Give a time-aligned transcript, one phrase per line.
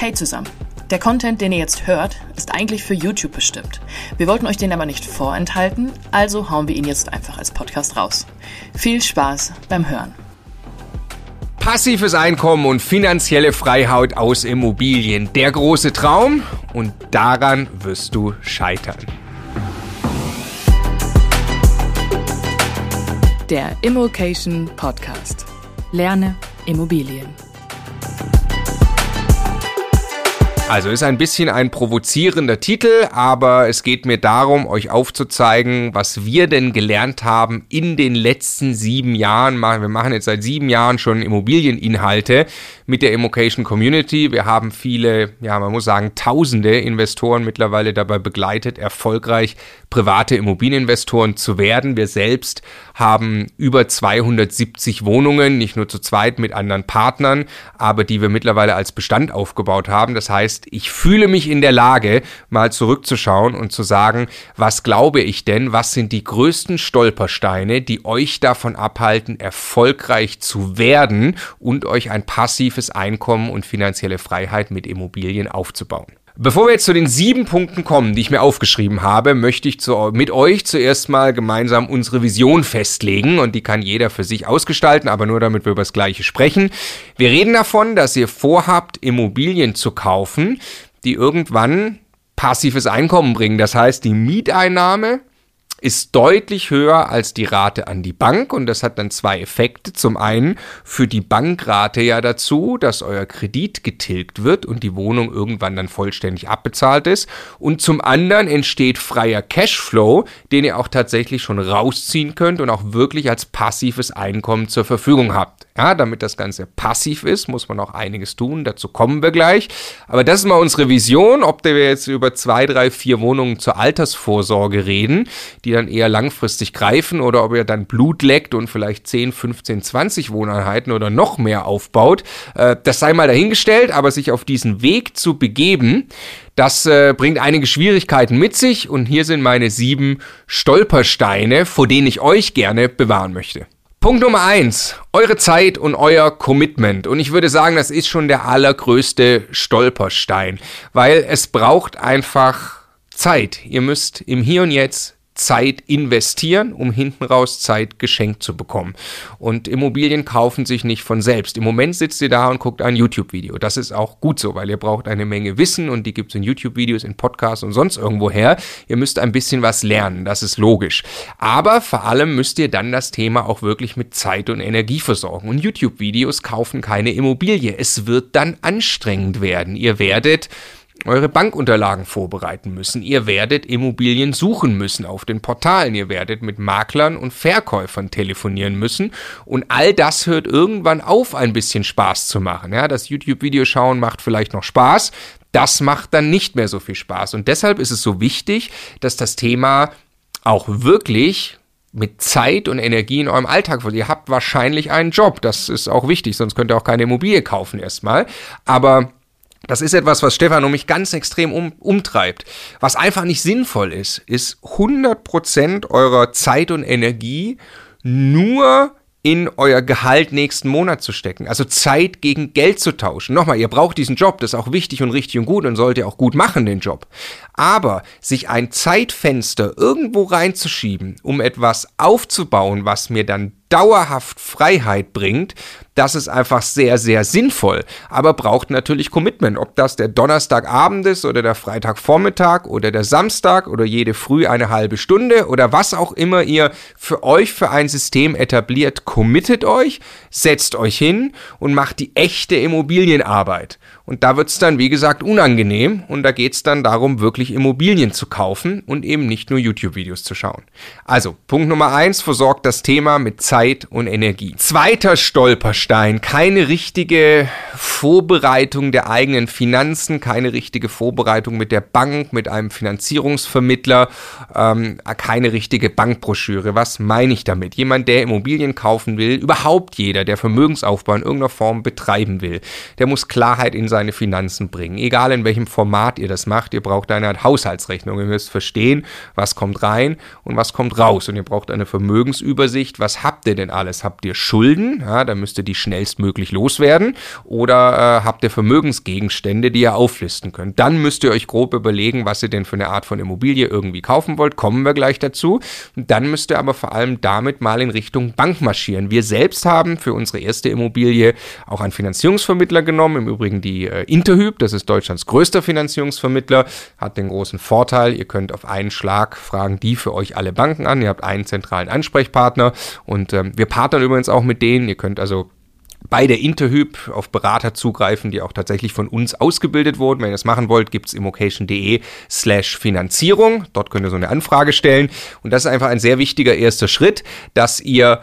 [0.00, 0.48] Hey zusammen.
[0.90, 3.80] Der Content, den ihr jetzt hört, ist eigentlich für YouTube bestimmt.
[4.16, 7.96] Wir wollten euch den aber nicht vorenthalten, also hauen wir ihn jetzt einfach als Podcast
[7.96, 8.24] raus.
[8.76, 10.14] Viel Spaß beim Hören.
[11.58, 15.30] Passives Einkommen und finanzielle Freiheit aus Immobilien.
[15.34, 19.04] Der große Traum und daran wirst du scheitern.
[23.50, 25.44] Der Immokation Podcast.
[25.90, 26.36] Lerne
[26.66, 27.47] Immobilien.
[30.68, 36.26] Also ist ein bisschen ein provozierender Titel, aber es geht mir darum, euch aufzuzeigen, was
[36.26, 39.58] wir denn gelernt haben in den letzten sieben Jahren.
[39.58, 42.44] Wir machen jetzt seit sieben Jahren schon Immobilieninhalte
[42.84, 44.30] mit der Immocation Community.
[44.30, 49.56] Wir haben viele, ja, man muss sagen, tausende Investoren mittlerweile dabei begleitet, erfolgreich
[49.88, 51.96] private Immobilieninvestoren zu werden.
[51.96, 52.60] Wir selbst
[52.94, 57.46] haben über 270 Wohnungen, nicht nur zu zweit mit anderen Partnern,
[57.78, 60.14] aber die wir mittlerweile als Bestand aufgebaut haben.
[60.14, 64.82] Das heißt, heißt, ich fühle mich in der Lage, mal zurückzuschauen und zu sagen, was
[64.82, 71.36] glaube ich denn, was sind die größten Stolpersteine, die euch davon abhalten, erfolgreich zu werden
[71.58, 76.06] und euch ein passives Einkommen und finanzielle Freiheit mit Immobilien aufzubauen.
[76.40, 79.80] Bevor wir jetzt zu den sieben Punkten kommen, die ich mir aufgeschrieben habe, möchte ich
[79.80, 84.46] zu, mit euch zuerst mal gemeinsam unsere Vision festlegen und die kann jeder für sich
[84.46, 86.70] ausgestalten, aber nur damit wir über das Gleiche sprechen.
[87.16, 90.60] Wir reden davon, dass ihr vorhabt, Immobilien zu kaufen,
[91.02, 91.98] die irgendwann
[92.36, 93.58] passives Einkommen bringen.
[93.58, 95.18] Das heißt, die Mieteinnahme
[95.80, 99.92] ist deutlich höher als die Rate an die Bank und das hat dann zwei Effekte.
[99.92, 105.32] Zum einen führt die Bankrate ja dazu, dass euer Kredit getilgt wird und die Wohnung
[105.32, 111.42] irgendwann dann vollständig abbezahlt ist und zum anderen entsteht freier Cashflow, den ihr auch tatsächlich
[111.42, 115.67] schon rausziehen könnt und auch wirklich als passives Einkommen zur Verfügung habt.
[115.78, 118.64] Ja, damit das Ganze passiv ist, muss man auch einiges tun.
[118.64, 119.68] Dazu kommen wir gleich.
[120.08, 123.76] Aber das ist mal unsere Vision, ob wir jetzt über zwei, drei, vier Wohnungen zur
[123.76, 125.28] Altersvorsorge reden,
[125.64, 129.82] die dann eher langfristig greifen oder ob ihr dann Blut leckt und vielleicht 10, 15,
[129.82, 132.24] 20 Wohneinheiten oder noch mehr aufbaut.
[132.56, 136.08] Äh, das sei mal dahingestellt, aber sich auf diesen Weg zu begeben,
[136.56, 140.18] das äh, bringt einige Schwierigkeiten mit sich und hier sind meine sieben
[140.48, 143.68] Stolpersteine, vor denen ich euch gerne bewahren möchte.
[144.00, 147.08] Punkt Nummer eins, eure Zeit und euer Commitment.
[147.08, 150.60] Und ich würde sagen, das ist schon der allergrößte Stolperstein,
[150.92, 153.66] weil es braucht einfach Zeit.
[153.66, 158.94] Ihr müsst im Hier und Jetzt Zeit investieren, um hinten raus Zeit geschenkt zu bekommen.
[159.38, 161.56] Und Immobilien kaufen sich nicht von selbst.
[161.56, 163.56] Im Moment sitzt ihr da und guckt ein YouTube-Video.
[163.56, 166.34] Das ist auch gut so, weil ihr braucht eine Menge Wissen und die gibt es
[166.34, 168.56] in YouTube-Videos, in Podcasts und sonst irgendwo her.
[168.88, 171.04] Ihr müsst ein bisschen was lernen, das ist logisch.
[171.38, 175.48] Aber vor allem müsst ihr dann das Thema auch wirklich mit Zeit und Energie versorgen.
[175.48, 177.76] Und YouTube-Videos kaufen keine Immobilie.
[177.78, 179.76] Es wird dann anstrengend werden.
[179.76, 180.48] Ihr werdet
[181.08, 183.02] eure Bankunterlagen vorbereiten müssen.
[183.02, 185.94] Ihr werdet Immobilien suchen müssen auf den Portalen.
[185.94, 189.12] Ihr werdet mit Maklern und Verkäufern telefonieren müssen.
[189.44, 192.72] Und all das hört irgendwann auf, ein bisschen Spaß zu machen.
[192.72, 195.12] Ja, das YouTube-Video schauen macht vielleicht noch Spaß.
[195.52, 197.34] Das macht dann nicht mehr so viel Spaß.
[197.34, 198.70] Und deshalb ist es so wichtig,
[199.00, 199.90] dass das Thema
[200.44, 201.58] auch wirklich
[201.92, 203.82] mit Zeit und Energie in eurem Alltag.
[203.92, 205.40] Ihr habt wahrscheinlich einen Job.
[205.40, 208.26] Das ist auch wichtig, sonst könnt ihr auch keine Immobilie kaufen erstmal.
[208.64, 209.12] Aber
[209.66, 212.44] das ist etwas, was Stefan und mich ganz extrem um, umtreibt.
[212.80, 217.58] Was einfach nicht sinnvoll ist, ist 100% eurer Zeit und Energie
[218.02, 221.48] nur in euer Gehalt nächsten Monat zu stecken.
[221.48, 223.34] Also Zeit gegen Geld zu tauschen.
[223.34, 225.98] Nochmal, ihr braucht diesen Job, das ist auch wichtig und richtig und gut und sollt
[225.98, 227.06] ihr auch gut machen, den Job.
[227.52, 235.54] Aber sich ein Zeitfenster irgendwo reinzuschieben, um etwas aufzubauen, was mir dann dauerhaft Freiheit bringt,
[235.94, 239.58] das ist einfach sehr, sehr sinnvoll, aber braucht natürlich Commitment.
[239.58, 244.68] Ob das der Donnerstagabend ist oder der Freitagvormittag oder der Samstag oder jede Früh eine
[244.68, 250.00] halbe Stunde oder was auch immer ihr für euch für ein System etabliert, committet euch,
[250.30, 253.78] setzt euch hin und macht die echte Immobilienarbeit.
[254.08, 257.52] Und da wird es dann, wie gesagt, unangenehm und da geht es dann darum, wirklich
[257.52, 260.62] Immobilien zu kaufen und eben nicht nur YouTube-Videos zu schauen.
[261.04, 264.54] Also, Punkt Nummer eins, versorgt das Thema mit Zeit und Energie.
[264.56, 272.48] Zweiter Stolperstein, keine richtige Vorbereitung der eigenen Finanzen, keine richtige Vorbereitung mit der Bank, mit
[272.48, 274.08] einem Finanzierungsvermittler,
[274.54, 276.74] ähm, keine richtige Bankbroschüre.
[276.74, 277.74] Was meine ich damit?
[277.74, 282.62] Jemand, der Immobilien kaufen will, überhaupt jeder, der Vermögensaufbau in irgendeiner Form betreiben will,
[282.98, 284.96] der muss Klarheit in seinem seine Finanzen bringen.
[284.96, 288.20] Egal in welchem Format ihr das macht, ihr braucht eine Art Haushaltsrechnung.
[288.20, 289.04] Ihr müsst verstehen,
[289.34, 291.28] was kommt rein und was kommt raus.
[291.28, 293.00] Und ihr braucht eine Vermögensübersicht.
[293.00, 294.04] Was habt ihr denn alles?
[294.04, 295.00] Habt ihr Schulden?
[295.00, 297.16] Ja, da müsst ihr die schnellstmöglich loswerden.
[297.42, 300.78] Oder äh, habt ihr Vermögensgegenstände, die ihr auflisten könnt?
[300.78, 304.00] Dann müsst ihr euch grob überlegen, was ihr denn für eine Art von Immobilie irgendwie
[304.00, 304.54] kaufen wollt.
[304.54, 305.58] Kommen wir gleich dazu.
[305.96, 309.10] Dann müsst ihr aber vor allem damit mal in Richtung Bank marschieren.
[309.10, 311.34] Wir selbst haben für unsere erste Immobilie
[311.66, 313.16] auch einen Finanzierungsvermittler genommen.
[313.16, 318.26] Im Übrigen die äh, Interhyp, das ist Deutschlands größter Finanzierungsvermittler, hat den großen Vorteil, ihr
[318.26, 321.02] könnt auf einen Schlag fragen die für euch alle Banken an.
[321.02, 322.72] Ihr habt einen zentralen Ansprechpartner
[323.04, 324.88] und ähm, wir partnern übrigens auch mit denen.
[324.88, 325.50] Ihr könnt also
[326.10, 330.20] bei der Interhyp auf Berater zugreifen, die auch tatsächlich von uns ausgebildet wurden.
[330.20, 332.00] Wenn ihr das machen wollt, gibt es immocation.de
[332.30, 333.64] slash Finanzierung.
[333.72, 335.10] Dort könnt ihr so eine Anfrage stellen.
[335.42, 337.24] Und das ist einfach ein sehr wichtiger erster Schritt,
[337.54, 338.22] dass ihr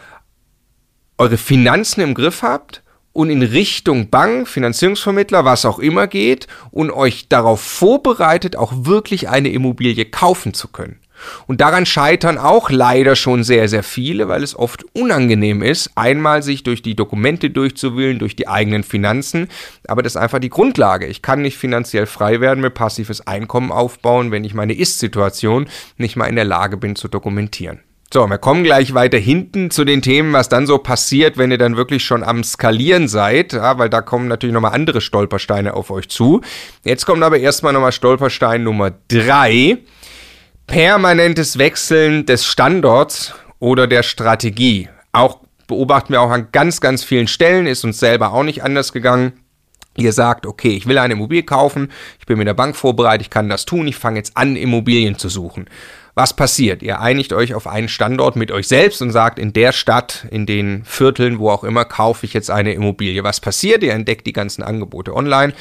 [1.17, 2.81] eure Finanzen im Griff habt
[3.15, 9.29] und in Richtung Bank, Finanzierungsvermittler, was auch immer geht und euch darauf vorbereitet, auch wirklich
[9.29, 10.99] eine Immobilie kaufen zu können.
[11.47, 16.43] Und daran scheitern auch leider schon sehr, sehr viele, weil es oft unangenehm ist, einmal
[16.43, 19.47] sich durch die Dokumente durchzuwühlen, durch die eigenen Finanzen.
[19.87, 21.05] Aber das ist einfach die Grundlage.
[21.05, 26.17] Ich kann nicht finanziell frei werden, mir passives Einkommen aufbauen, wenn ich meine Ist-Situation nicht
[26.17, 27.79] mal in der Lage bin zu dokumentieren.
[28.13, 31.57] So, wir kommen gleich weiter hinten zu den Themen, was dann so passiert, wenn ihr
[31.57, 35.89] dann wirklich schon am Skalieren seid, ja, weil da kommen natürlich nochmal andere Stolpersteine auf
[35.89, 36.41] euch zu.
[36.83, 39.79] Jetzt kommt aber erstmal nochmal Stolperstein Nummer drei
[40.67, 44.89] permanentes Wechseln des Standorts oder der Strategie.
[45.11, 48.93] Auch beobachten wir auch an ganz, ganz vielen Stellen, ist uns selber auch nicht anders
[48.93, 49.33] gegangen.
[49.97, 53.29] Ihr sagt, okay, ich will eine Immobilie kaufen, ich bin mit der Bank vorbereitet, ich
[53.29, 55.67] kann das tun, ich fange jetzt an, Immobilien zu suchen.
[56.17, 56.81] Was passiert?
[56.81, 60.45] Ihr einigt euch auf einen Standort mit euch selbst und sagt, in der Stadt, in
[60.45, 63.25] den Vierteln, wo auch immer, kaufe ich jetzt eine Immobilie.
[63.25, 63.83] Was passiert?
[63.83, 65.51] Ihr entdeckt die ganzen Angebote online,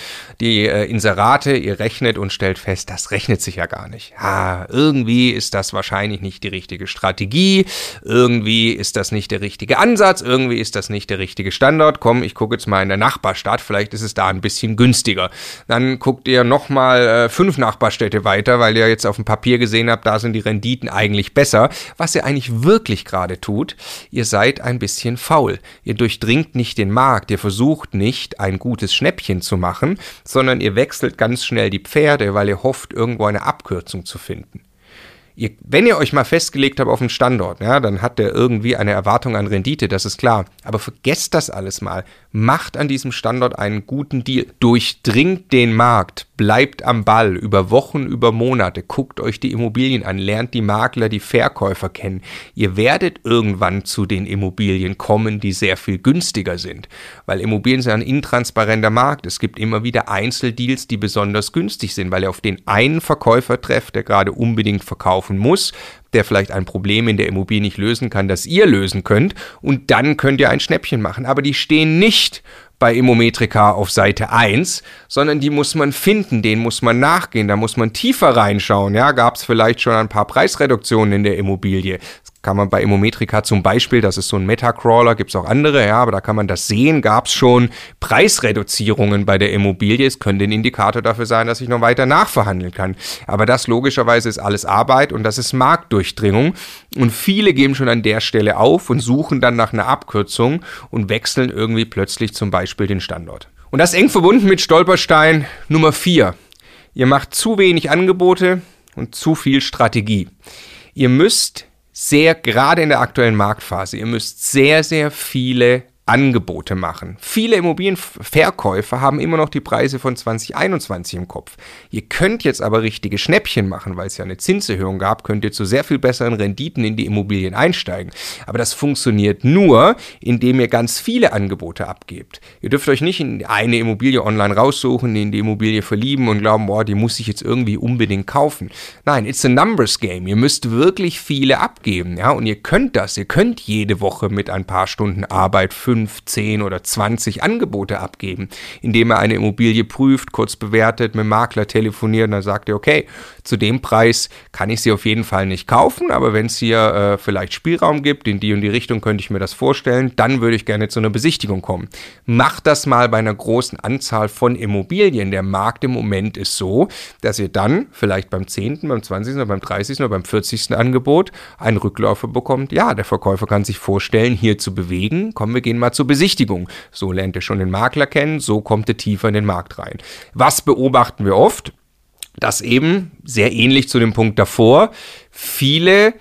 [0.41, 4.13] die äh, Inserate, ihr rechnet und stellt fest, das rechnet sich ja gar nicht.
[4.23, 7.67] Ja, irgendwie ist das wahrscheinlich nicht die richtige Strategie,
[8.05, 11.99] irgendwie ist das nicht der richtige Ansatz, irgendwie ist das nicht der richtige Standort.
[11.99, 15.31] Komm, ich gucke jetzt mal in der Nachbarstadt, vielleicht ist es da ein bisschen günstiger.
[15.67, 19.91] Dann guckt ihr nochmal äh, fünf Nachbarstädte weiter, weil ihr jetzt auf dem Papier gesehen
[19.91, 21.71] habt, da sind die Renditen eigentlich besser.
[21.97, 23.77] Was ihr eigentlich wirklich gerade tut,
[24.11, 25.59] ihr seid ein bisschen faul.
[25.83, 30.75] Ihr durchdringt nicht den Markt, ihr versucht nicht ein gutes Schnäppchen zu machen, sondern ihr
[30.75, 34.61] wechselt ganz schnell die Pferde, weil ihr hofft, irgendwo eine Abkürzung zu finden.
[35.37, 38.77] Ihr, wenn ihr euch mal festgelegt habt auf einen Standort, ja, dann hat der irgendwie
[38.77, 40.45] eine Erwartung an Rendite, das ist klar.
[40.63, 42.05] Aber vergesst das alles mal.
[42.31, 44.47] Macht an diesem Standort einen guten Deal.
[44.61, 50.19] Durchdringt den Markt bleibt am Ball über Wochen, über Monate, guckt euch die Immobilien an,
[50.19, 52.23] lernt die Makler, die Verkäufer kennen.
[52.55, 56.89] Ihr werdet irgendwann zu den Immobilien kommen, die sehr viel günstiger sind,
[57.27, 59.27] weil Immobilien sind ein intransparenter Markt.
[59.27, 63.61] Es gibt immer wieder Einzeldeals, die besonders günstig sind, weil ihr auf den einen Verkäufer
[63.61, 64.83] trefft, der gerade unbedingt
[65.25, 65.73] verkaufen muss,
[66.13, 69.91] der vielleicht ein Problem in der Immobilie nicht lösen kann, das ihr lösen könnt und
[69.91, 71.27] dann könnt ihr ein Schnäppchen machen.
[71.27, 72.43] Aber die stehen nicht
[72.79, 77.57] bei Immometrika auf Seite 1, sondern die muss man finden, denen muss man nachgehen, da
[77.57, 78.95] muss man tiefer reinschauen.
[78.95, 81.99] Ja, gab es vielleicht schon ein paar Preisreduktionen in der Immobilie?
[82.45, 85.85] Kann man bei Immometrika zum Beispiel, das ist so ein Meta-Crawler, gibt es auch andere,
[85.85, 90.07] ja, aber da kann man das sehen, gab es schon Preisreduzierungen bei der Immobilie.
[90.07, 92.97] Es könnte ein Indikator dafür sein, dass ich noch weiter nachverhandeln kann.
[93.27, 96.55] Aber das logischerweise ist alles Arbeit und das ist Marktdurchdringung.
[96.97, 100.61] Und viele geben schon an der Stelle auf und suchen dann nach einer Abkürzung
[100.91, 103.49] und wechseln irgendwie plötzlich zum Beispiel den Standort.
[103.71, 106.35] Und das eng verbunden mit Stolperstein Nummer 4.
[106.93, 108.61] Ihr macht zu wenig Angebote
[108.95, 110.29] und zu viel Strategie.
[110.93, 117.17] Ihr müsst sehr, gerade in der aktuellen Marktphase, ihr müsst sehr, sehr viele Angebote machen.
[117.19, 121.57] Viele Immobilienverkäufer haben immer noch die Preise von 2021 im Kopf.
[121.91, 125.53] Ihr könnt jetzt aber richtige Schnäppchen machen, weil es ja eine Zinserhöhung gab, könnt ihr
[125.53, 128.13] zu sehr viel besseren Renditen in die Immobilien einsteigen.
[128.47, 132.43] Aber das funktioniert nur, indem ihr ganz viele Angebote abgebt.
[132.61, 136.67] Ihr dürft euch nicht in eine Immobilie online raussuchen, in die Immobilie verlieben und glauben,
[136.67, 138.71] boah, die muss ich jetzt irgendwie unbedingt kaufen.
[139.07, 140.27] Nein, it's a numbers game.
[140.27, 143.17] Ihr müsst wirklich viele abgeben, ja, und ihr könnt das.
[143.17, 148.01] Ihr könnt jede Woche mit ein paar Stunden Arbeit füllen 5, 10 oder 20 Angebote
[148.01, 148.49] abgeben,
[148.83, 152.75] indem er eine Immobilie prüft, kurz bewertet, mit dem Makler telefoniert und dann sagt er,
[152.75, 153.07] okay,
[153.45, 156.79] zu dem Preis kann ich sie auf jeden Fall nicht kaufen, aber wenn es hier
[156.79, 160.41] äh, vielleicht Spielraum gibt, in die und die Richtung könnte ich mir das vorstellen, dann
[160.41, 161.89] würde ich gerne zu einer Besichtigung kommen.
[162.27, 165.31] Macht das mal bei einer großen Anzahl von Immobilien.
[165.31, 166.89] Der Markt im Moment ist so,
[167.21, 169.37] dass ihr dann vielleicht beim 10., beim 20.
[169.37, 170.01] oder beim 30.
[170.01, 170.77] oder beim 40.
[170.77, 172.73] Angebot einen Rückläufer bekommt.
[172.73, 175.33] Ja, der Verkäufer kann sich vorstellen, hier zu bewegen.
[175.35, 176.69] Komm, wir gehen mal mal zur Besichtigung.
[176.91, 179.99] So lernt ihr schon den Makler kennen, so kommt ihr tiefer in den Markt rein.
[180.33, 181.73] Was beobachten wir oft?
[182.37, 184.91] Dass eben, sehr ähnlich zu dem Punkt davor,
[185.31, 186.15] viele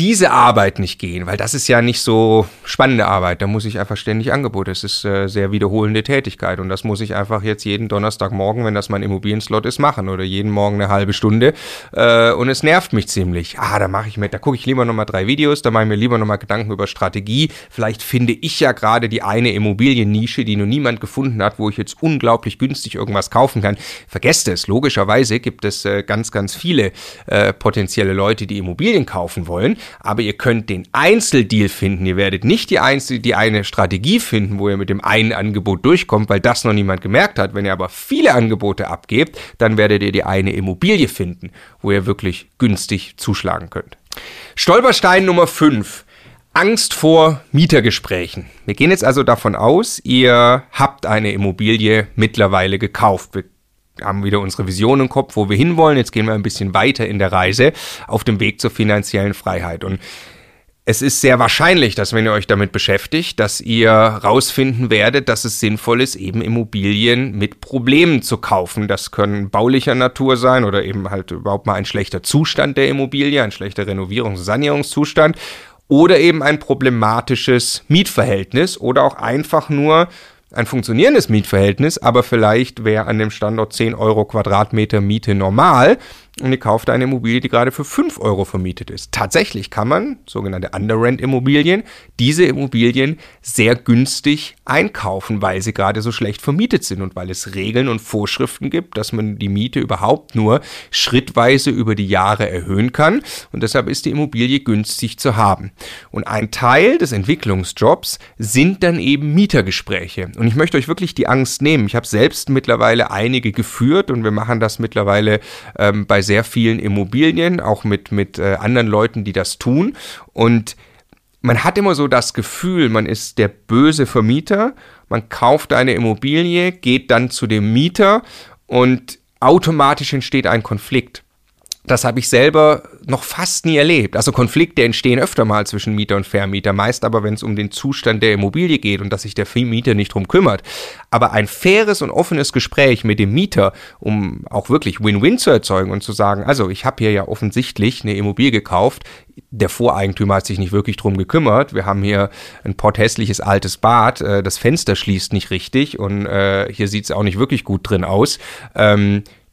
[0.00, 3.42] diese Arbeit nicht gehen, weil das ist ja nicht so spannende Arbeit.
[3.42, 4.70] Da muss ich einfach ständig Angebote.
[4.70, 8.72] Es ist äh, sehr wiederholende Tätigkeit und das muss ich einfach jetzt jeden Donnerstagmorgen, wenn
[8.72, 11.52] das mein Immobilienslot ist, machen oder jeden Morgen eine halbe Stunde.
[11.92, 13.58] Äh, und es nervt mich ziemlich.
[13.58, 15.90] Ah, da mache ich mir, da gucke ich lieber nochmal drei Videos, da mache ich
[15.90, 17.50] mir lieber nochmal Gedanken über Strategie.
[17.68, 21.76] Vielleicht finde ich ja gerade die eine Immobiliennische, die noch niemand gefunden hat, wo ich
[21.76, 23.76] jetzt unglaublich günstig irgendwas kaufen kann.
[24.08, 26.92] Vergesst es, logischerweise gibt es äh, ganz, ganz viele
[27.26, 32.06] äh, potenzielle Leute, die Immobilien kaufen wollen aber ihr könnt den Einzeldeal finden.
[32.06, 35.84] Ihr werdet nicht die, Einzel die eine Strategie finden, wo ihr mit dem einen Angebot
[35.84, 37.54] durchkommt, weil das noch niemand gemerkt hat.
[37.54, 41.50] Wenn ihr aber viele Angebote abgebt, dann werdet ihr die eine Immobilie finden,
[41.82, 43.96] wo ihr wirklich günstig zuschlagen könnt.
[44.54, 46.04] Stolperstein Nummer 5.
[46.52, 48.46] Angst vor Mietergesprächen.
[48.66, 53.34] Wir gehen jetzt also davon aus, ihr habt eine Immobilie mittlerweile gekauft.
[53.34, 53.44] Wir
[54.02, 55.98] haben wieder unsere Vision im Kopf, wo wir hinwollen.
[55.98, 57.72] Jetzt gehen wir ein bisschen weiter in der Reise
[58.06, 59.84] auf dem Weg zur finanziellen Freiheit.
[59.84, 60.00] Und
[60.90, 65.44] es ist sehr wahrscheinlich, dass wenn ihr euch damit beschäftigt, dass ihr rausfinden werdet, dass
[65.44, 68.88] es sinnvoll ist, eben Immobilien mit Problemen zu kaufen.
[68.88, 73.42] Das können baulicher Natur sein oder eben halt überhaupt mal ein schlechter Zustand der Immobilie,
[73.42, 75.36] ein schlechter Renovierungs- und Sanierungszustand
[75.86, 80.08] oder eben ein problematisches Mietverhältnis oder auch einfach nur
[80.52, 85.98] ein funktionierendes Mietverhältnis, aber vielleicht wäre an dem Standort 10 Euro Quadratmeter Miete normal
[86.40, 89.12] und ihr kauft eine Immobilie, die gerade für 5 Euro vermietet ist.
[89.12, 91.82] Tatsächlich kann man, sogenannte Underrent-Immobilien,
[92.18, 97.54] diese Immobilien sehr günstig einkaufen, weil sie gerade so schlecht vermietet sind und weil es
[97.54, 102.92] Regeln und Vorschriften gibt, dass man die Miete überhaupt nur schrittweise über die Jahre erhöhen
[102.92, 105.72] kann und deshalb ist die Immobilie günstig zu haben.
[106.10, 110.30] Und ein Teil des Entwicklungsjobs sind dann eben Mietergespräche.
[110.36, 111.86] Und ich möchte euch wirklich die Angst nehmen.
[111.86, 115.40] Ich habe selbst mittlerweile einige geführt und wir machen das mittlerweile
[115.78, 119.96] ähm, bei sehr vielen Immobilien, auch mit, mit äh, anderen Leuten, die das tun.
[120.32, 120.76] Und
[121.40, 124.76] man hat immer so das Gefühl, man ist der böse Vermieter,
[125.08, 128.22] man kauft eine Immobilie, geht dann zu dem Mieter
[128.68, 131.24] und automatisch entsteht ein Konflikt.
[131.84, 134.14] Das habe ich selber noch fast nie erlebt.
[134.14, 137.70] Also Konflikte entstehen öfter mal zwischen Mieter und Vermieter, meist aber, wenn es um den
[137.70, 140.62] Zustand der Immobilie geht und dass sich der Mieter nicht drum kümmert.
[141.10, 145.90] Aber ein faires und offenes Gespräch mit dem Mieter, um auch wirklich Win-Win zu erzeugen
[145.90, 149.04] und zu sagen, also ich habe hier ja offensichtlich eine Immobilie gekauft,
[149.50, 151.74] der Voreigentümer hat sich nicht wirklich drum gekümmert.
[151.74, 152.30] Wir haben hier
[152.62, 157.10] ein potthässliches altes Bad, äh, das Fenster schließt nicht richtig und äh, hier sieht es
[157.10, 158.38] auch nicht wirklich gut drin aus.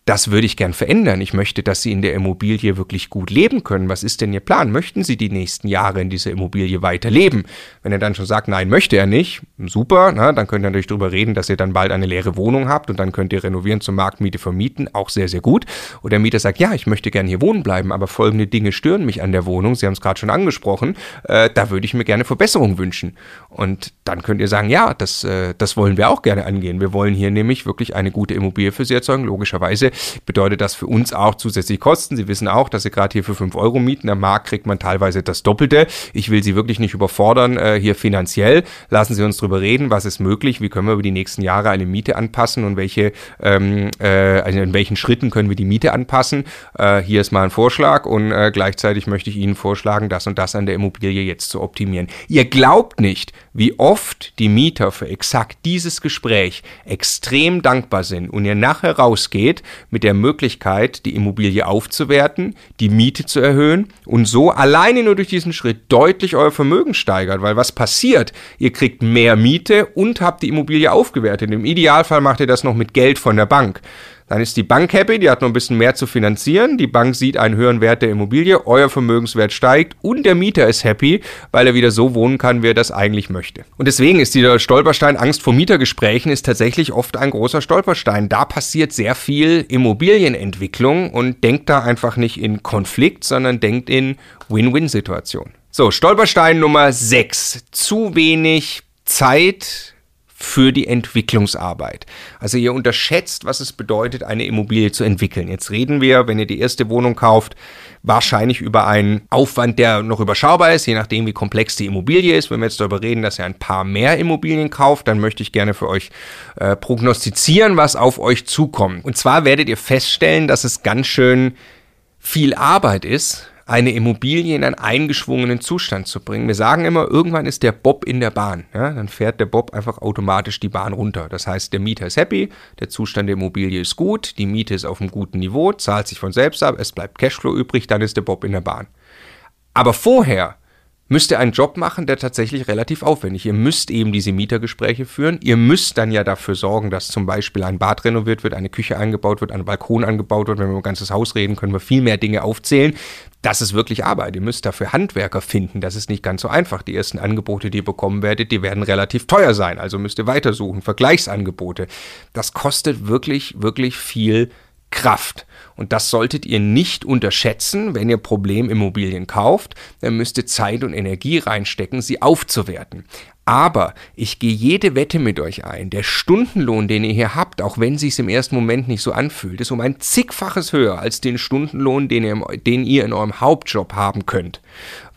[0.07, 1.19] Das würde ich gern verändern.
[1.19, 3.89] Ich möchte, dass Sie in der Immobilie wirklich gut leben können.
[3.89, 4.71] Was ist denn Ihr Plan?
[4.71, 7.43] Möchten Sie die nächsten Jahre in dieser Immobilie weiterleben?
[7.83, 10.87] Wenn er dann schon sagt, nein, möchte er nicht, super, na, dann könnt ihr natürlich
[10.87, 13.81] darüber reden, dass ihr dann bald eine leere Wohnung habt und dann könnt ihr renovieren
[13.81, 15.65] zur Marktmiete vermieten, auch sehr, sehr gut.
[16.03, 19.05] Oder der Mieter sagt, ja, ich möchte gern hier wohnen bleiben, aber folgende Dinge stören
[19.05, 19.75] mich an der Wohnung.
[19.75, 20.95] Sie haben es gerade schon angesprochen,
[21.25, 23.17] äh, da würde ich mir gerne Verbesserungen wünschen.
[23.49, 26.79] Und dann könnt ihr sagen, ja, das, äh, das wollen wir auch gerne angehen.
[26.79, 29.91] Wir wollen hier nämlich wirklich eine gute Immobilie für Sie erzeugen, logischerweise
[30.25, 32.15] bedeutet das für uns auch zusätzliche Kosten.
[32.15, 34.09] Sie wissen auch, dass Sie gerade hier für 5 Euro mieten.
[34.09, 35.87] Am Markt kriegt man teilweise das Doppelte.
[36.13, 38.63] Ich will Sie wirklich nicht überfordern äh, hier finanziell.
[38.89, 41.69] Lassen Sie uns drüber reden, was ist möglich, wie können wir über die nächsten Jahre
[41.69, 43.11] eine Miete anpassen und welche,
[43.41, 46.45] ähm, äh, also in welchen Schritten können wir die Miete anpassen.
[46.77, 50.37] Äh, hier ist mal ein Vorschlag und äh, gleichzeitig möchte ich Ihnen vorschlagen, das und
[50.37, 52.07] das an der Immobilie jetzt zu optimieren.
[52.27, 58.45] Ihr glaubt nicht, wie oft die Mieter für exakt dieses Gespräch extrem dankbar sind und
[58.45, 64.51] ihr nachher rausgeht mit der Möglichkeit, die Immobilie aufzuwerten, die Miete zu erhöhen und so
[64.51, 67.41] alleine nur durch diesen Schritt deutlich euer Vermögen steigert.
[67.41, 68.33] Weil was passiert?
[68.57, 71.51] Ihr kriegt mehr Miete und habt die Immobilie aufgewertet.
[71.51, 73.81] Im Idealfall macht ihr das noch mit Geld von der Bank.
[74.27, 76.77] Dann ist die Bank happy, die hat noch ein bisschen mehr zu finanzieren.
[76.77, 80.83] Die Bank sieht einen höheren Wert der Immobilie, euer Vermögenswert steigt und der Mieter ist
[80.83, 83.63] happy, weil er wieder so wohnen kann, wie er das eigentlich möchte.
[83.77, 88.27] Und deswegen ist dieser Stolperstein Angst vor Mietergesprächen ist tatsächlich oft ein großer Stolperstein.
[88.27, 94.17] Da passiert sehr viel Immobilienentwicklung und denkt da einfach nicht in Konflikt, sondern denkt in
[94.49, 95.51] Win-Win-Situation.
[95.71, 97.65] So, Stolperstein Nummer 6.
[97.71, 99.93] Zu wenig Zeit
[100.39, 102.05] für die Entwicklungsarbeit.
[102.39, 105.47] Also ihr unterschätzt, was es bedeutet, eine Immobilie zu entwickeln.
[105.47, 107.55] Jetzt reden wir, wenn ihr die erste Wohnung kauft,
[108.03, 112.51] wahrscheinlich über einen Aufwand, der noch überschaubar ist, je nachdem, wie komplex die Immobilie ist.
[112.51, 115.51] Wenn wir jetzt darüber reden, dass ihr ein paar mehr Immobilien kauft, dann möchte ich
[115.51, 116.11] gerne für euch
[116.57, 119.05] äh, prognostizieren, was auf euch zukommt.
[119.05, 121.55] Und zwar werdet ihr feststellen, dass es ganz schön
[122.19, 126.47] viel Arbeit ist, eine Immobilie in einen eingeschwungenen Zustand zu bringen.
[126.47, 128.63] Wir sagen immer, irgendwann ist der Bob in der Bahn.
[128.73, 128.91] Ja?
[128.91, 131.27] Dann fährt der Bob einfach automatisch die Bahn runter.
[131.29, 134.85] Das heißt, der Mieter ist happy, der Zustand der Immobilie ist gut, die Miete ist
[134.85, 138.15] auf einem guten Niveau, zahlt sich von selbst ab, es bleibt Cashflow übrig, dann ist
[138.15, 138.87] der Bob in der Bahn.
[139.73, 140.55] Aber vorher
[141.09, 143.45] müsst ihr einen Job machen, der tatsächlich relativ aufwendig.
[143.45, 145.39] Ihr müsst eben diese Mietergespräche führen.
[145.41, 148.97] Ihr müsst dann ja dafür sorgen, dass zum Beispiel ein Bad renoviert wird, eine Küche
[148.97, 150.59] eingebaut wird, ein Balkon angebaut wird.
[150.59, 152.95] Wenn wir über ein ganzes Haus reden, können wir viel mehr Dinge aufzählen.
[153.41, 154.35] Das ist wirklich Arbeit.
[154.35, 155.79] Ihr müsst dafür Handwerker finden.
[155.79, 156.81] Das ist nicht ganz so einfach.
[156.81, 159.79] Die ersten Angebote, die ihr bekommen werdet, die werden relativ teuer sein.
[159.79, 160.81] Also müsst ihr weitersuchen.
[160.81, 161.87] Vergleichsangebote.
[162.33, 164.49] Das kostet wirklich, wirklich viel
[164.91, 165.45] Kraft.
[165.75, 169.75] Und das solltet ihr nicht unterschätzen, wenn ihr Problemimmobilien kauft.
[170.01, 173.05] Dann müsst ihr Zeit und Energie reinstecken, sie aufzuwerten.
[173.47, 175.89] Aber ich gehe jede Wette mit euch ein.
[175.89, 179.61] Der Stundenlohn, den ihr hier habt, auch wenn sich im ersten Moment nicht so anfühlt,
[179.61, 183.93] ist um ein zigfaches höher als den Stundenlohn, den ihr, den ihr in eurem Hauptjob
[183.93, 184.59] haben könnt.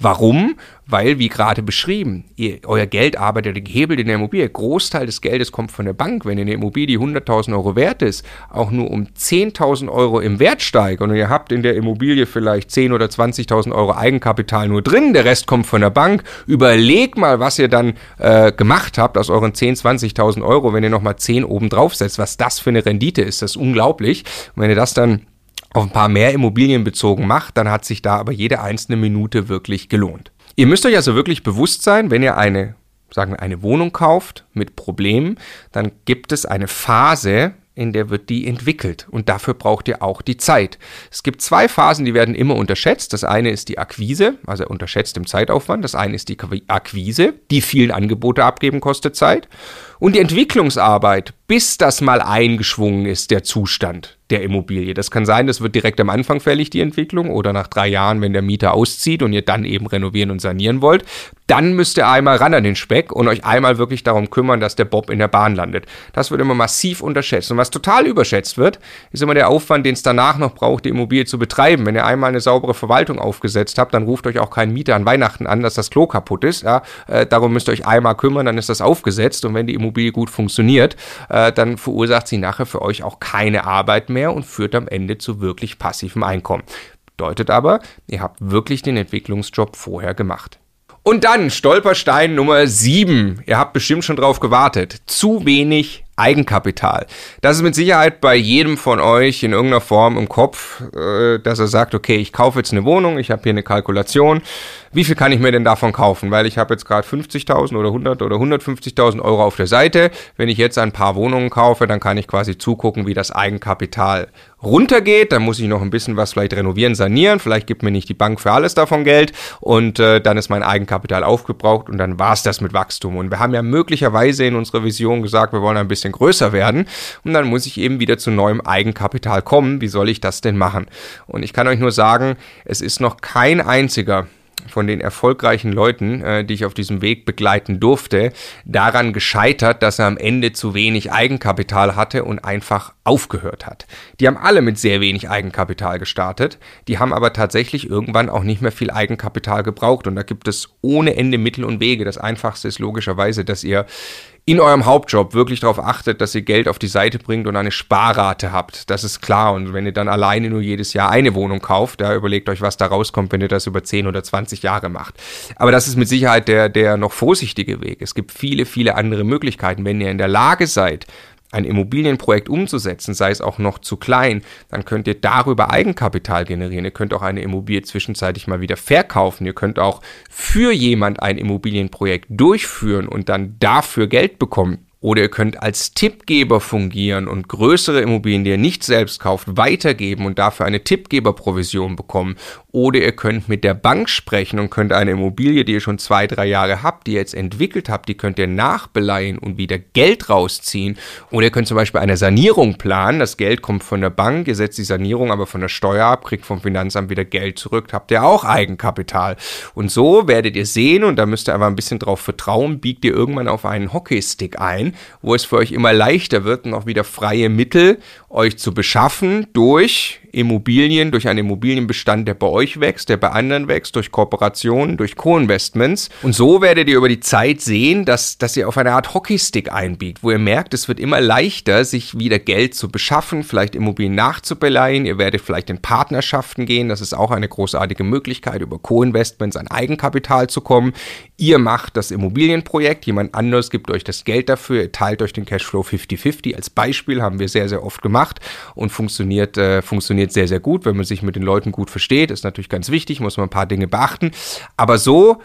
[0.02, 0.56] Warum?
[0.86, 4.48] Weil, wie gerade beschrieben, ihr, euer Geld arbeitet gehebelt in der Immobilie.
[4.48, 6.24] Großteil des Geldes kommt von der Bank.
[6.24, 11.02] Wenn eine Immobilie 100.000 Euro wert ist, auch nur um 10.000 Euro im Wert steigt
[11.02, 15.26] und ihr habt in der Immobilie vielleicht 10.000 oder 20.000 Euro Eigenkapital nur drin, der
[15.26, 19.52] Rest kommt von der Bank, überleg mal, was ihr dann äh, gemacht habt aus euren
[19.52, 23.20] 10.000, 20.000 Euro, wenn ihr nochmal 10 oben drauf setzt, was das für eine Rendite
[23.20, 23.42] ist.
[23.42, 24.24] Das ist unglaublich.
[24.56, 25.26] Und wenn ihr das dann
[25.72, 29.48] auf ein paar mehr Immobilien bezogen macht, dann hat sich da aber jede einzelne Minute
[29.48, 30.32] wirklich gelohnt.
[30.56, 32.74] Ihr müsst euch also wirklich bewusst sein, wenn ihr eine,
[33.12, 35.38] sagen wir, eine Wohnung kauft mit Problemen,
[35.72, 39.06] dann gibt es eine Phase, in der wird die entwickelt.
[39.10, 40.78] Und dafür braucht ihr auch die Zeit.
[41.10, 43.12] Es gibt zwei Phasen, die werden immer unterschätzt.
[43.12, 45.82] Das eine ist die Akquise, also unterschätzt im Zeitaufwand.
[45.84, 46.36] Das eine ist die
[46.68, 49.48] Akquise, die vielen Angebote abgeben kostet Zeit.
[50.00, 54.94] Und die Entwicklungsarbeit, bis das mal eingeschwungen ist, der Zustand der Immobilie.
[54.94, 58.20] Das kann sein, das wird direkt am Anfang fällig, die Entwicklung, oder nach drei Jahren,
[58.20, 61.04] wenn der Mieter auszieht und ihr dann eben renovieren und sanieren wollt.
[61.48, 64.76] Dann müsst ihr einmal ran an den Speck und euch einmal wirklich darum kümmern, dass
[64.76, 65.86] der Bob in der Bahn landet.
[66.12, 67.50] Das wird immer massiv unterschätzt.
[67.50, 68.78] Und was total überschätzt wird,
[69.10, 71.84] ist immer der Aufwand, den es danach noch braucht, die Immobilie zu betreiben.
[71.86, 75.04] Wenn ihr einmal eine saubere Verwaltung aufgesetzt habt, dann ruft euch auch kein Mieter an
[75.04, 76.62] Weihnachten an, dass das Klo kaputt ist.
[76.62, 79.44] Ja, äh, darum müsst ihr euch einmal kümmern, dann ist das aufgesetzt.
[79.44, 80.96] Und wenn die Immobilie gut funktioniert,
[81.28, 85.18] äh, dann verursacht sie nachher für euch auch keine Arbeit mehr und führt am Ende
[85.18, 86.62] zu wirklich passivem Einkommen.
[87.16, 90.58] Bedeutet aber, ihr habt wirklich den Entwicklungsjob vorher gemacht.
[91.02, 93.42] Und dann Stolperstein Nummer 7.
[93.46, 94.96] Ihr habt bestimmt schon drauf gewartet.
[95.06, 97.06] Zu wenig Eigenkapital.
[97.40, 101.58] Das ist mit Sicherheit bei jedem von euch in irgendeiner Form im Kopf, äh, dass
[101.58, 104.42] er sagt, okay, ich kaufe jetzt eine Wohnung, ich habe hier eine Kalkulation.
[104.92, 106.32] Wie viel kann ich mir denn davon kaufen?
[106.32, 110.10] Weil ich habe jetzt gerade 50.000 oder 100 oder 150.000 Euro auf der Seite.
[110.36, 114.28] Wenn ich jetzt ein paar Wohnungen kaufe, dann kann ich quasi zugucken, wie das Eigenkapital
[114.62, 115.30] runtergeht.
[115.30, 117.38] Dann muss ich noch ein bisschen was vielleicht renovieren, sanieren.
[117.38, 119.32] Vielleicht gibt mir nicht die Bank für alles davon Geld.
[119.60, 123.16] Und äh, dann ist mein Eigenkapital aufgebraucht und dann war es das mit Wachstum.
[123.16, 126.52] Und wir haben ja möglicherweise in unserer Vision gesagt, wir wollen ein bisschen bisschen größer
[126.52, 126.86] werden
[127.24, 129.80] und dann muss ich eben wieder zu neuem Eigenkapital kommen.
[129.80, 130.86] Wie soll ich das denn machen?
[131.26, 134.26] Und ich kann euch nur sagen, es ist noch kein einziger
[134.68, 138.32] von den erfolgreichen Leuten, äh, die ich auf diesem Weg begleiten durfte,
[138.64, 143.86] daran gescheitert, dass er am Ende zu wenig Eigenkapital hatte und einfach aufgehört hat.
[144.20, 148.62] Die haben alle mit sehr wenig Eigenkapital gestartet, die haben aber tatsächlich irgendwann auch nicht
[148.62, 152.04] mehr viel Eigenkapital gebraucht und da gibt es ohne Ende Mittel und Wege.
[152.04, 153.86] Das einfachste ist logischerweise, dass ihr
[154.50, 157.70] in eurem Hauptjob wirklich darauf achtet, dass ihr Geld auf die Seite bringt und eine
[157.70, 158.90] Sparrate habt.
[158.90, 159.52] Das ist klar.
[159.52, 162.76] Und wenn ihr dann alleine nur jedes Jahr eine Wohnung kauft, ja, überlegt euch, was
[162.76, 165.14] da rauskommt, wenn ihr das über 10 oder 20 Jahre macht.
[165.54, 168.02] Aber das ist mit Sicherheit der, der noch vorsichtige Weg.
[168.02, 169.84] Es gibt viele, viele andere Möglichkeiten.
[169.84, 171.06] Wenn ihr in der Lage seid,
[171.52, 176.84] ein Immobilienprojekt umzusetzen, sei es auch noch zu klein, dann könnt ihr darüber Eigenkapital generieren.
[176.84, 179.46] Ihr könnt auch eine Immobilie zwischenzeitlich mal wieder verkaufen.
[179.46, 184.89] Ihr könnt auch für jemand ein Immobilienprojekt durchführen und dann dafür Geld bekommen.
[185.02, 190.26] Oder ihr könnt als Tippgeber fungieren und größere Immobilien, die ihr nicht selbst kauft, weitergeben
[190.26, 192.36] und dafür eine Tippgeberprovision bekommen.
[192.70, 196.26] Oder ihr könnt mit der Bank sprechen und könnt eine Immobilie, die ihr schon zwei,
[196.26, 200.28] drei Jahre habt, die ihr jetzt entwickelt habt, die könnt ihr nachbeleihen und wieder Geld
[200.28, 200.98] rausziehen.
[201.30, 203.20] Oder ihr könnt zum Beispiel eine Sanierung planen.
[203.20, 206.26] Das Geld kommt von der Bank, ihr setzt die Sanierung aber von der Steuer ab,
[206.26, 209.38] kriegt vom Finanzamt wieder Geld zurück, habt ihr auch Eigenkapital.
[209.72, 213.02] Und so werdet ihr sehen, und da müsst ihr einfach ein bisschen drauf vertrauen, biegt
[213.06, 214.89] ihr irgendwann auf einen Hockeystick ein
[215.22, 217.98] wo es für euch immer leichter wird, noch wieder freie Mittel
[218.28, 223.68] euch zu beschaffen durch Immobilien, durch einen Immobilienbestand, der bei euch wächst, der bei anderen
[223.68, 226.08] wächst, durch Kooperationen, durch Co-Investments.
[226.22, 229.72] Und so werdet ihr über die Zeit sehen, dass, dass ihr auf eine Art Hockeystick
[229.72, 234.14] einbiegt, wo ihr merkt, es wird immer leichter, sich wieder Geld zu beschaffen, vielleicht Immobilien
[234.14, 235.06] nachzubeleihen.
[235.06, 236.88] Ihr werdet vielleicht in Partnerschaften gehen.
[236.88, 240.92] Das ist auch eine großartige Möglichkeit, über Co-Investments an Eigenkapital zu kommen.
[241.36, 245.46] Ihr macht das Immobilienprojekt, jemand anderes gibt euch das Geld dafür, ihr teilt euch den
[245.46, 246.54] Cashflow 50-50.
[246.54, 248.40] Als Beispiel haben wir sehr, sehr oft gemacht
[248.74, 252.30] und funktioniert, äh, funktioniert sehr, sehr gut, wenn man sich mit den Leuten gut versteht.
[252.30, 254.32] Ist natürlich ganz wichtig, muss man ein paar Dinge beachten.
[254.76, 255.40] Aber so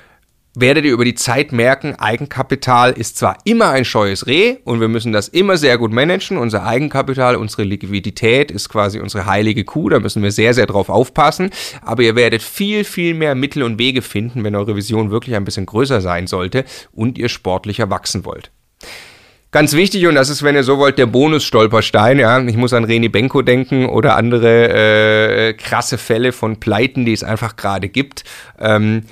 [0.56, 4.88] werdet ihr über die Zeit merken, Eigenkapital ist zwar immer ein scheues Reh und wir
[4.88, 6.38] müssen das immer sehr gut managen.
[6.38, 10.90] Unser Eigenkapital, unsere Liquidität ist quasi unsere heilige Kuh, da müssen wir sehr, sehr drauf
[10.90, 11.50] aufpassen.
[11.82, 15.46] Aber ihr werdet viel, viel mehr Mittel und Wege finden, wenn eure Vision wirklich ein
[15.46, 18.52] bisschen größer sein sollte und ihr sportlicher wachsen wollt.
[19.56, 22.46] Ganz wichtig, und das ist, wenn ihr so wollt, der Bonus-Stolperstein, ja.
[22.46, 27.24] Ich muss an Reni Benko denken oder andere äh, krasse Fälle von Pleiten, die es
[27.24, 28.26] einfach gerade gibt.
[28.60, 29.04] Ähm,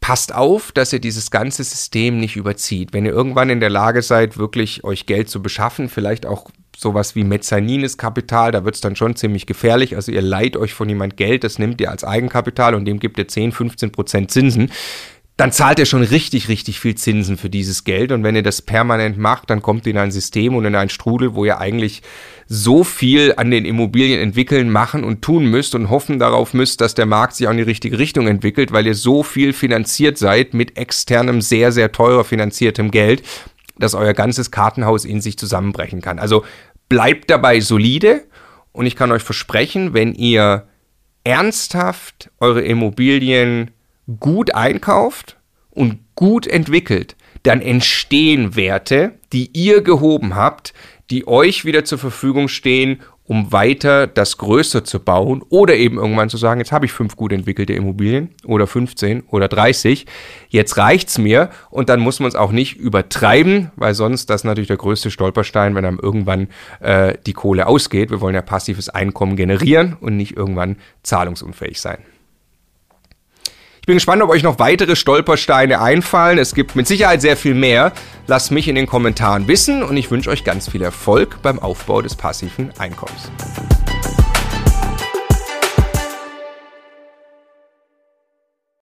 [0.00, 2.94] passt auf, dass ihr dieses ganze System nicht überzieht.
[2.94, 7.14] Wenn ihr irgendwann in der Lage seid, wirklich euch Geld zu beschaffen, vielleicht auch sowas
[7.14, 9.96] wie mezzanines Kapital, da wird es dann schon ziemlich gefährlich.
[9.96, 13.18] Also ihr leiht euch von jemand Geld, das nimmt ihr als Eigenkapital und dem gibt
[13.18, 14.70] ihr 10, 15 Prozent Zinsen
[15.40, 18.12] dann zahlt ihr schon richtig, richtig viel Zinsen für dieses Geld.
[18.12, 20.90] Und wenn ihr das permanent macht, dann kommt ihr in ein System und in einen
[20.90, 22.02] Strudel, wo ihr eigentlich
[22.46, 26.92] so viel an den Immobilien entwickeln, machen und tun müsst und hoffen darauf müsst, dass
[26.92, 30.52] der Markt sich auch in die richtige Richtung entwickelt, weil ihr so viel finanziert seid
[30.52, 33.22] mit externem, sehr, sehr teurer finanziertem Geld,
[33.78, 36.18] dass euer ganzes Kartenhaus in sich zusammenbrechen kann.
[36.18, 36.44] Also
[36.90, 38.24] bleibt dabei solide
[38.72, 40.66] und ich kann euch versprechen, wenn ihr
[41.24, 43.70] ernsthaft eure Immobilien
[44.18, 45.36] gut einkauft
[45.70, 50.74] und gut entwickelt, dann entstehen Werte, die ihr gehoben habt,
[51.10, 56.28] die euch wieder zur Verfügung stehen, um weiter das Größere zu bauen oder eben irgendwann
[56.28, 60.06] zu sagen, jetzt habe ich fünf gut entwickelte Immobilien oder 15 oder 30,
[60.48, 64.44] jetzt reicht's mir und dann muss man es auch nicht übertreiben, weil sonst das ist
[64.44, 66.48] natürlich der größte Stolperstein, wenn einem irgendwann
[66.80, 68.10] äh, die Kohle ausgeht.
[68.10, 71.98] Wir wollen ja passives Einkommen generieren und nicht irgendwann zahlungsunfähig sein.
[73.90, 76.38] Ich bin gespannt, ob euch noch weitere Stolpersteine einfallen.
[76.38, 77.92] Es gibt mit Sicherheit sehr viel mehr.
[78.28, 82.00] Lasst mich in den Kommentaren wissen und ich wünsche euch ganz viel Erfolg beim Aufbau
[82.00, 83.32] des passiven Einkommens.